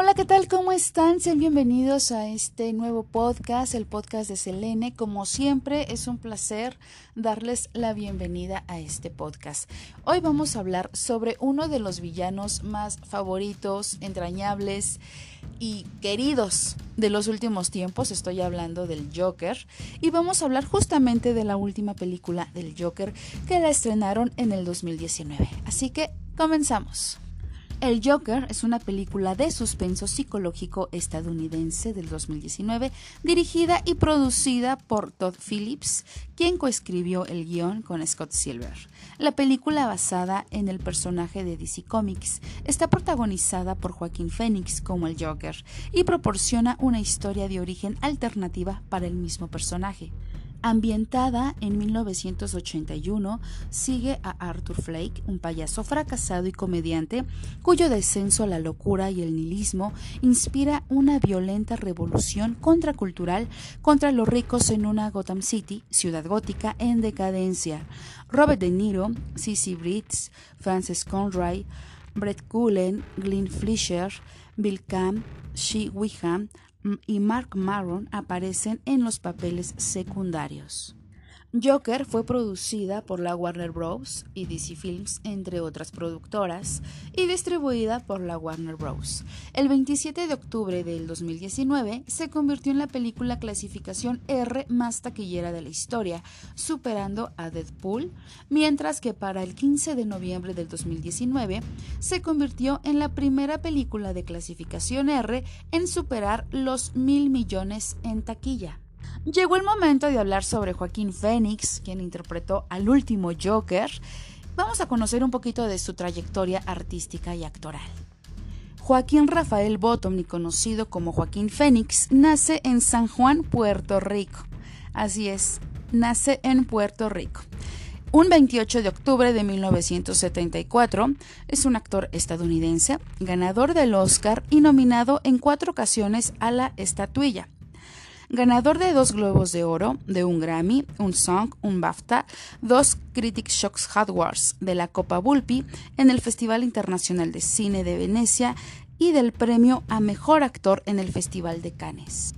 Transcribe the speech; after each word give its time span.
Hola, 0.00 0.14
¿qué 0.14 0.24
tal? 0.24 0.46
¿Cómo 0.46 0.70
están? 0.70 1.18
Sean 1.18 1.40
bienvenidos 1.40 2.12
a 2.12 2.28
este 2.28 2.72
nuevo 2.72 3.02
podcast, 3.02 3.74
el 3.74 3.84
podcast 3.84 4.30
de 4.30 4.36
Selene. 4.36 4.94
Como 4.94 5.26
siempre, 5.26 5.92
es 5.92 6.06
un 6.06 6.18
placer 6.18 6.78
darles 7.16 7.68
la 7.72 7.94
bienvenida 7.94 8.62
a 8.68 8.78
este 8.78 9.10
podcast. 9.10 9.68
Hoy 10.04 10.20
vamos 10.20 10.54
a 10.54 10.60
hablar 10.60 10.88
sobre 10.92 11.36
uno 11.40 11.66
de 11.66 11.80
los 11.80 12.00
villanos 12.00 12.62
más 12.62 13.00
favoritos, 13.08 13.96
entrañables 14.00 15.00
y 15.58 15.84
queridos 16.00 16.76
de 16.96 17.10
los 17.10 17.26
últimos 17.26 17.72
tiempos. 17.72 18.12
Estoy 18.12 18.40
hablando 18.40 18.86
del 18.86 19.10
Joker. 19.12 19.66
Y 20.00 20.10
vamos 20.10 20.42
a 20.42 20.44
hablar 20.44 20.64
justamente 20.64 21.34
de 21.34 21.42
la 21.42 21.56
última 21.56 21.94
película 21.94 22.48
del 22.54 22.72
Joker 22.78 23.12
que 23.48 23.58
la 23.58 23.68
estrenaron 23.68 24.30
en 24.36 24.52
el 24.52 24.64
2019. 24.64 25.48
Así 25.66 25.90
que 25.90 26.12
comenzamos. 26.36 27.18
El 27.80 28.00
Joker 28.04 28.44
es 28.50 28.64
una 28.64 28.80
película 28.80 29.36
de 29.36 29.52
suspenso 29.52 30.08
psicológico 30.08 30.88
estadounidense 30.90 31.94
del 31.94 32.08
2019, 32.08 32.90
dirigida 33.22 33.82
y 33.84 33.94
producida 33.94 34.76
por 34.76 35.12
Todd 35.12 35.36
Phillips, 35.36 36.04
quien 36.34 36.58
coescribió 36.58 37.24
el 37.26 37.44
guion 37.44 37.82
con 37.82 38.04
Scott 38.04 38.32
Silver. 38.32 38.88
La 39.18 39.30
película, 39.30 39.86
basada 39.86 40.44
en 40.50 40.66
el 40.66 40.80
personaje 40.80 41.44
de 41.44 41.56
DC 41.56 41.84
Comics, 41.84 42.40
está 42.64 42.90
protagonizada 42.90 43.76
por 43.76 43.92
Joaquín 43.92 44.30
Phoenix 44.30 44.80
como 44.80 45.06
el 45.06 45.16
Joker 45.16 45.64
y 45.92 46.02
proporciona 46.02 46.76
una 46.80 46.98
historia 46.98 47.46
de 47.46 47.60
origen 47.60 47.96
alternativa 48.00 48.82
para 48.88 49.06
el 49.06 49.14
mismo 49.14 49.46
personaje. 49.46 50.10
Ambientada 50.60 51.54
en 51.60 51.78
1981, 51.78 53.40
sigue 53.70 54.18
a 54.24 54.30
Arthur 54.30 54.82
Flake, 54.82 55.22
un 55.26 55.38
payaso 55.38 55.84
fracasado 55.84 56.48
y 56.48 56.52
comediante 56.52 57.24
cuyo 57.62 57.88
descenso 57.88 58.42
a 58.42 58.48
la 58.48 58.58
locura 58.58 59.10
y 59.10 59.22
el 59.22 59.36
nihilismo 59.36 59.92
inspira 60.20 60.82
una 60.88 61.20
violenta 61.20 61.76
revolución 61.76 62.56
contracultural 62.60 63.46
contra 63.82 64.10
los 64.10 64.26
ricos 64.26 64.70
en 64.70 64.84
una 64.84 65.10
Gotham 65.10 65.42
City, 65.42 65.84
ciudad 65.90 66.26
gótica 66.26 66.74
en 66.78 67.00
decadencia. 67.00 67.86
Robert 68.28 68.60
De 68.60 68.70
Niro, 68.70 69.12
Cissy 69.36 69.76
Britz, 69.76 70.32
Frances 70.58 71.04
Conroy, 71.04 71.64
Brett 72.14 72.42
Cullen, 72.48 73.04
Glenn 73.16 73.48
Fleischer, 73.48 74.12
Bill 74.58 74.82
Camp, 74.82 75.24
Shee 75.54 75.88
Wiham, 75.88 76.48
y 77.06 77.20
Mark 77.20 77.56
Maron 77.56 78.08
aparecen 78.12 78.80
en 78.84 79.04
los 79.04 79.20
papeles 79.20 79.74
secundarios. 79.76 80.97
Joker 81.54 82.04
fue 82.04 82.24
producida 82.24 83.00
por 83.00 83.20
la 83.20 83.34
Warner 83.34 83.70
Bros. 83.70 84.26
y 84.34 84.44
DC 84.44 84.76
Films, 84.76 85.22
entre 85.24 85.60
otras 85.60 85.90
productoras, 85.90 86.82
y 87.16 87.26
distribuida 87.26 88.00
por 88.00 88.20
la 88.20 88.36
Warner 88.36 88.76
Bros. 88.76 89.24
El 89.54 89.68
27 89.68 90.26
de 90.26 90.34
octubre 90.34 90.84
del 90.84 91.06
2019 91.06 92.04
se 92.06 92.28
convirtió 92.28 92.70
en 92.70 92.78
la 92.78 92.86
película 92.86 93.38
clasificación 93.38 94.20
R 94.28 94.66
más 94.68 95.00
taquillera 95.00 95.50
de 95.50 95.62
la 95.62 95.70
historia, 95.70 96.22
superando 96.54 97.32
a 97.38 97.48
Deadpool, 97.48 98.12
mientras 98.50 99.00
que 99.00 99.14
para 99.14 99.42
el 99.42 99.54
15 99.54 99.94
de 99.94 100.04
noviembre 100.04 100.52
del 100.52 100.68
2019 100.68 101.62
se 101.98 102.20
convirtió 102.20 102.82
en 102.84 102.98
la 102.98 103.14
primera 103.14 103.62
película 103.62 104.12
de 104.12 104.24
clasificación 104.24 105.08
R 105.08 105.44
en 105.72 105.88
superar 105.88 106.46
los 106.50 106.94
mil 106.94 107.30
millones 107.30 107.96
en 108.02 108.20
taquilla. 108.20 108.80
Llegó 109.24 109.56
el 109.56 109.62
momento 109.62 110.06
de 110.06 110.18
hablar 110.18 110.44
sobre 110.44 110.72
Joaquín 110.72 111.12
Phoenix, 111.12 111.80
quien 111.84 112.00
interpretó 112.00 112.66
al 112.70 112.88
último 112.88 113.30
Joker. 113.40 113.90
Vamos 114.56 114.80
a 114.80 114.88
conocer 114.88 115.22
un 115.22 115.30
poquito 115.30 115.66
de 115.66 115.78
su 115.78 115.94
trayectoria 115.94 116.62
artística 116.66 117.34
y 117.34 117.44
actoral. 117.44 117.82
Joaquín 118.80 119.28
Rafael 119.28 119.76
Bottom, 119.76 120.22
conocido 120.22 120.88
como 120.88 121.12
Joaquín 121.12 121.50
Phoenix, 121.50 122.08
nace 122.10 122.60
en 122.64 122.80
San 122.80 123.06
Juan, 123.06 123.42
Puerto 123.42 124.00
Rico. 124.00 124.46
Así 124.94 125.28
es, 125.28 125.60
nace 125.92 126.40
en 126.42 126.64
Puerto 126.64 127.08
Rico. 127.08 127.42
Un 128.10 128.30
28 128.30 128.82
de 128.82 128.88
octubre 128.88 129.34
de 129.34 129.44
1974, 129.44 131.10
es 131.48 131.66
un 131.66 131.76
actor 131.76 132.08
estadounidense, 132.12 132.98
ganador 133.20 133.74
del 133.74 133.94
Oscar 133.94 134.42
y 134.48 134.62
nominado 134.62 135.20
en 135.24 135.38
cuatro 135.38 135.72
ocasiones 135.72 136.32
a 136.40 136.50
la 136.50 136.72
estatuilla 136.78 137.48
ganador 138.28 138.78
de 138.78 138.92
dos 138.92 139.12
Globos 139.12 139.52
de 139.52 139.64
Oro, 139.64 139.98
de 140.06 140.24
un 140.24 140.40
Grammy, 140.40 140.84
un 140.98 141.14
Song, 141.14 141.54
un 141.62 141.80
BAFTA, 141.80 142.26
dos 142.60 142.98
Critics 143.12 143.54
Shocks 143.54 143.88
Awards 143.94 144.56
de 144.60 144.74
la 144.74 144.88
Copa 144.88 145.18
Bulpi 145.18 145.64
en 145.96 146.10
el 146.10 146.20
Festival 146.20 146.62
Internacional 146.62 147.32
de 147.32 147.40
Cine 147.40 147.84
de 147.84 147.98
Venecia 147.98 148.54
y 148.98 149.12
del 149.12 149.32
premio 149.32 149.82
a 149.88 150.00
Mejor 150.00 150.42
Actor 150.42 150.82
en 150.86 150.98
el 150.98 151.12
Festival 151.12 151.62
de 151.62 151.72
Cannes. 151.72 152.34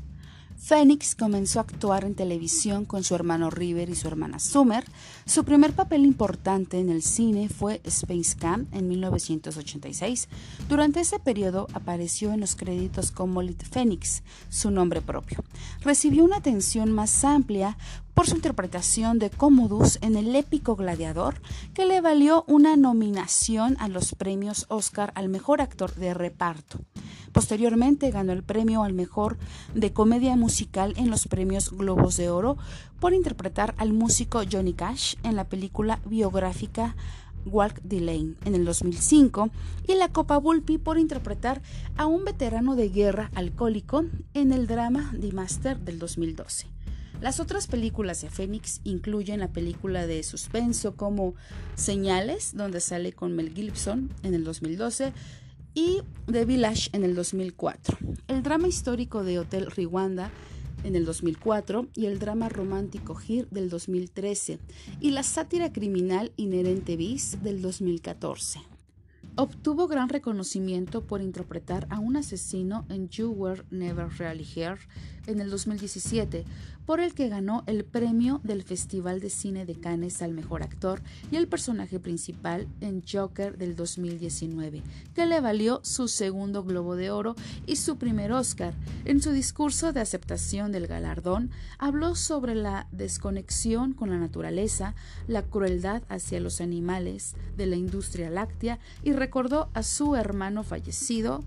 Phoenix 0.62 1.14
comenzó 1.14 1.58
a 1.58 1.62
actuar 1.62 2.04
en 2.04 2.14
televisión 2.14 2.84
con 2.84 3.02
su 3.02 3.14
hermano 3.14 3.48
River 3.50 3.88
y 3.88 3.96
su 3.96 4.06
hermana 4.06 4.38
Summer. 4.38 4.84
Su 5.24 5.44
primer 5.44 5.72
papel 5.72 6.04
importante 6.04 6.78
en 6.78 6.90
el 6.90 7.02
cine 7.02 7.48
fue 7.48 7.80
Space 7.84 8.36
Camp 8.38 8.72
en 8.74 8.86
1986. 8.86 10.28
Durante 10.68 11.00
ese 11.00 11.18
periodo 11.18 11.66
apareció 11.72 12.32
en 12.32 12.40
los 12.40 12.56
créditos 12.56 13.10
como 13.10 13.40
Lit 13.40 13.64
Phoenix, 13.64 14.22
su 14.50 14.70
nombre 14.70 15.00
propio. 15.00 15.42
Recibió 15.80 16.24
una 16.24 16.36
atención 16.36 16.92
más 16.92 17.24
amplia 17.24 17.78
por 18.20 18.28
su 18.28 18.36
interpretación 18.36 19.18
de 19.18 19.30
Commodus 19.30 19.96
en 20.02 20.14
el 20.14 20.36
épico 20.36 20.76
Gladiador, 20.76 21.40
que 21.72 21.86
le 21.86 22.02
valió 22.02 22.44
una 22.48 22.76
nominación 22.76 23.78
a 23.80 23.88
los 23.88 24.14
premios 24.14 24.66
Oscar 24.68 25.10
al 25.14 25.30
mejor 25.30 25.62
actor 25.62 25.94
de 25.94 26.12
reparto. 26.12 26.80
Posteriormente 27.32 28.10
ganó 28.10 28.34
el 28.34 28.42
premio 28.42 28.82
al 28.82 28.92
mejor 28.92 29.38
de 29.74 29.94
comedia 29.94 30.36
musical 30.36 30.92
en 30.98 31.08
los 31.08 31.28
premios 31.28 31.70
Globos 31.70 32.18
de 32.18 32.28
Oro 32.28 32.58
por 33.00 33.14
interpretar 33.14 33.74
al 33.78 33.94
músico 33.94 34.42
Johnny 34.52 34.74
Cash 34.74 35.14
en 35.22 35.34
la 35.34 35.48
película 35.48 35.98
biográfica 36.04 36.96
Walk 37.46 37.80
the 37.88 37.96
en 37.96 38.54
el 38.54 38.66
2005 38.66 39.48
y 39.88 39.94
la 39.94 40.08
Copa 40.08 40.36
Bulpi 40.36 40.76
por 40.76 40.98
interpretar 40.98 41.62
a 41.96 42.04
un 42.04 42.26
veterano 42.26 42.76
de 42.76 42.90
guerra 42.90 43.30
alcohólico 43.34 44.04
en 44.34 44.52
el 44.52 44.66
drama 44.66 45.10
The 45.18 45.32
Master 45.32 45.80
del 45.80 45.98
2012. 45.98 46.79
Las 47.20 47.38
otras 47.38 47.66
películas 47.66 48.22
de 48.22 48.30
Phoenix 48.30 48.80
incluyen 48.82 49.40
la 49.40 49.52
película 49.52 50.06
de 50.06 50.22
suspenso 50.22 50.96
como 50.96 51.34
Señales, 51.74 52.56
donde 52.56 52.80
sale 52.80 53.12
con 53.12 53.36
Mel 53.36 53.52
Gibson 53.52 54.10
en 54.22 54.32
el 54.32 54.42
2012, 54.42 55.12
y 55.74 55.98
The 56.32 56.46
Village 56.46 56.88
en 56.92 57.04
el 57.04 57.14
2004. 57.14 57.98
El 58.26 58.42
drama 58.42 58.68
histórico 58.68 59.22
de 59.22 59.38
Hotel 59.38 59.70
Rwanda 59.70 60.30
en 60.82 60.96
el 60.96 61.04
2004 61.04 61.88
y 61.94 62.06
el 62.06 62.18
drama 62.18 62.48
romántico 62.48 63.14
Gir 63.14 63.48
del 63.50 63.68
2013 63.68 64.58
y 65.00 65.10
la 65.10 65.22
sátira 65.22 65.72
criminal 65.72 66.32
Inherente 66.36 66.96
Bis 66.96 67.42
del 67.42 67.60
2014. 67.60 68.69
Obtuvo 69.42 69.88
gran 69.88 70.10
reconocimiento 70.10 71.00
por 71.06 71.22
interpretar 71.22 71.86
a 71.88 71.98
un 71.98 72.18
asesino 72.18 72.84
en 72.90 73.08
You 73.08 73.30
Were 73.30 73.64
Never 73.70 74.10
Really 74.18 74.46
Here 74.54 74.76
en 75.26 75.40
el 75.40 75.48
2017, 75.48 76.44
por 76.84 77.00
el 77.00 77.14
que 77.14 77.28
ganó 77.28 77.62
el 77.66 77.84
premio 77.84 78.40
del 78.42 78.64
Festival 78.64 79.20
de 79.20 79.30
Cine 79.30 79.64
de 79.64 79.76
Cannes 79.76 80.22
al 80.22 80.32
Mejor 80.32 80.62
Actor 80.62 81.02
y 81.30 81.36
el 81.36 81.46
personaje 81.46 82.00
principal 82.00 82.66
en 82.80 83.02
Joker 83.02 83.56
del 83.56 83.76
2019, 83.76 84.82
que 85.14 85.26
le 85.26 85.40
valió 85.40 85.80
su 85.84 86.08
segundo 86.08 86.64
Globo 86.64 86.96
de 86.96 87.10
Oro 87.10 87.36
y 87.66 87.76
su 87.76 87.96
primer 87.96 88.32
Oscar. 88.32 88.74
En 89.04 89.22
su 89.22 89.30
discurso 89.30 89.92
de 89.92 90.00
aceptación 90.00 90.72
del 90.72 90.86
galardón, 90.86 91.50
habló 91.78 92.14
sobre 92.14 92.54
la 92.54 92.88
desconexión 92.90 93.92
con 93.92 94.10
la 94.10 94.18
naturaleza, 94.18 94.94
la 95.28 95.42
crueldad 95.42 96.02
hacia 96.08 96.40
los 96.40 96.60
animales 96.60 97.36
de 97.56 97.66
la 97.66 97.76
industria 97.76 98.30
láctea 98.30 98.80
y 99.04 99.12
recordó 99.30 99.68
a 99.74 99.84
su 99.84 100.16
hermano 100.16 100.64
fallecido, 100.64 101.44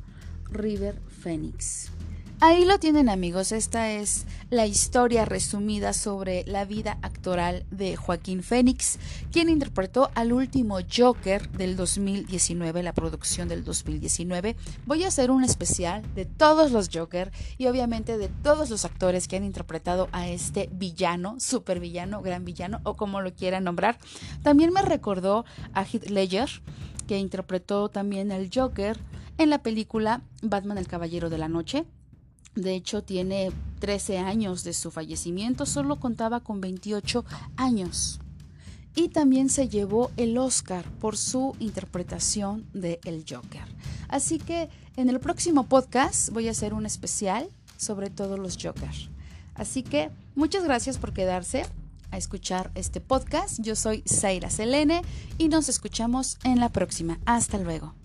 River 0.49 1.01
Phoenix. 1.21 1.91
Ahí 2.39 2.63
lo 2.63 2.79
tienen 2.79 3.09
amigos, 3.09 3.51
esta 3.51 3.91
es 3.91 4.25
la 4.49 4.65
historia 4.65 5.25
resumida 5.25 5.91
sobre 5.91 6.45
la 6.45 6.63
vida 6.63 6.97
actoral 7.01 7.65
de 7.71 7.97
Joaquín 7.97 8.41
Phoenix, 8.41 8.99
quien 9.33 9.49
interpretó 9.49 10.11
al 10.15 10.31
último 10.31 10.79
Joker 10.93 11.49
del 11.51 11.75
2019, 11.75 12.83
la 12.83 12.93
producción 12.93 13.49
del 13.49 13.65
2019. 13.65 14.55
Voy 14.85 15.03
a 15.03 15.07
hacer 15.09 15.29
un 15.29 15.43
especial 15.43 16.03
de 16.15 16.23
todos 16.25 16.71
los 16.71 16.89
Joker 16.93 17.33
y 17.57 17.67
obviamente 17.67 18.17
de 18.17 18.29
todos 18.29 18.69
los 18.69 18.85
actores 18.85 19.27
que 19.27 19.35
han 19.35 19.43
interpretado 19.43 20.07
a 20.13 20.29
este 20.29 20.69
villano, 20.71 21.37
super 21.39 21.81
villano, 21.81 22.21
gran 22.21 22.45
villano 22.45 22.79
o 22.83 22.95
como 22.95 23.19
lo 23.19 23.33
quieran 23.33 23.65
nombrar. 23.65 23.97
También 24.41 24.71
me 24.71 24.81
recordó 24.81 25.43
a 25.73 25.83
Heath 25.83 26.09
Ledger, 26.09 26.49
que 27.13 27.19
interpretó 27.19 27.89
también 27.89 28.31
al 28.31 28.49
Joker 28.51 28.97
en 29.37 29.51
la 29.51 29.61
película 29.61 30.23
Batman 30.41 30.79
el 30.79 30.87
Caballero 30.87 31.29
de 31.29 31.37
la 31.37 31.47
Noche 31.47 31.85
de 32.55 32.75
hecho, 32.75 33.03
tiene 33.03 33.51
13 33.79 34.19
años 34.19 34.63
de 34.63 34.73
su 34.73 34.91
fallecimiento, 34.91 35.65
solo 35.65 35.99
contaba 35.99 36.41
con 36.41 36.61
28 36.61 37.25
años. 37.55 38.19
Y 38.95 39.09
también 39.09 39.49
se 39.49 39.69
llevó 39.69 40.11
el 40.17 40.37
Oscar 40.37 40.85
por 40.99 41.17
su 41.17 41.55
interpretación 41.59 42.67
de 42.73 42.99
El 43.05 43.25
Joker. 43.27 43.65
Así 44.07 44.37
que 44.37 44.69
en 44.97 45.09
el 45.09 45.19
próximo 45.19 45.63
podcast 45.63 46.29
voy 46.29 46.47
a 46.47 46.51
hacer 46.51 46.75
un 46.75 46.85
especial 46.85 47.49
sobre 47.77 48.11
todos 48.11 48.37
los 48.37 48.55
Joker. 48.61 48.91
Así 49.55 49.81
que 49.81 50.11
muchas 50.35 50.63
gracias 50.63 50.99
por 50.99 51.11
quedarse 51.11 51.65
a 52.13 52.17
escuchar 52.17 52.71
este 52.75 53.01
podcast. 53.01 53.59
Yo 53.59 53.75
soy 53.75 54.03
Zaira 54.07 54.49
Selene 54.49 55.01
y 55.37 55.49
nos 55.49 55.67
escuchamos 55.67 56.37
en 56.43 56.59
la 56.59 56.69
próxima. 56.69 57.19
Hasta 57.25 57.57
luego. 57.57 58.02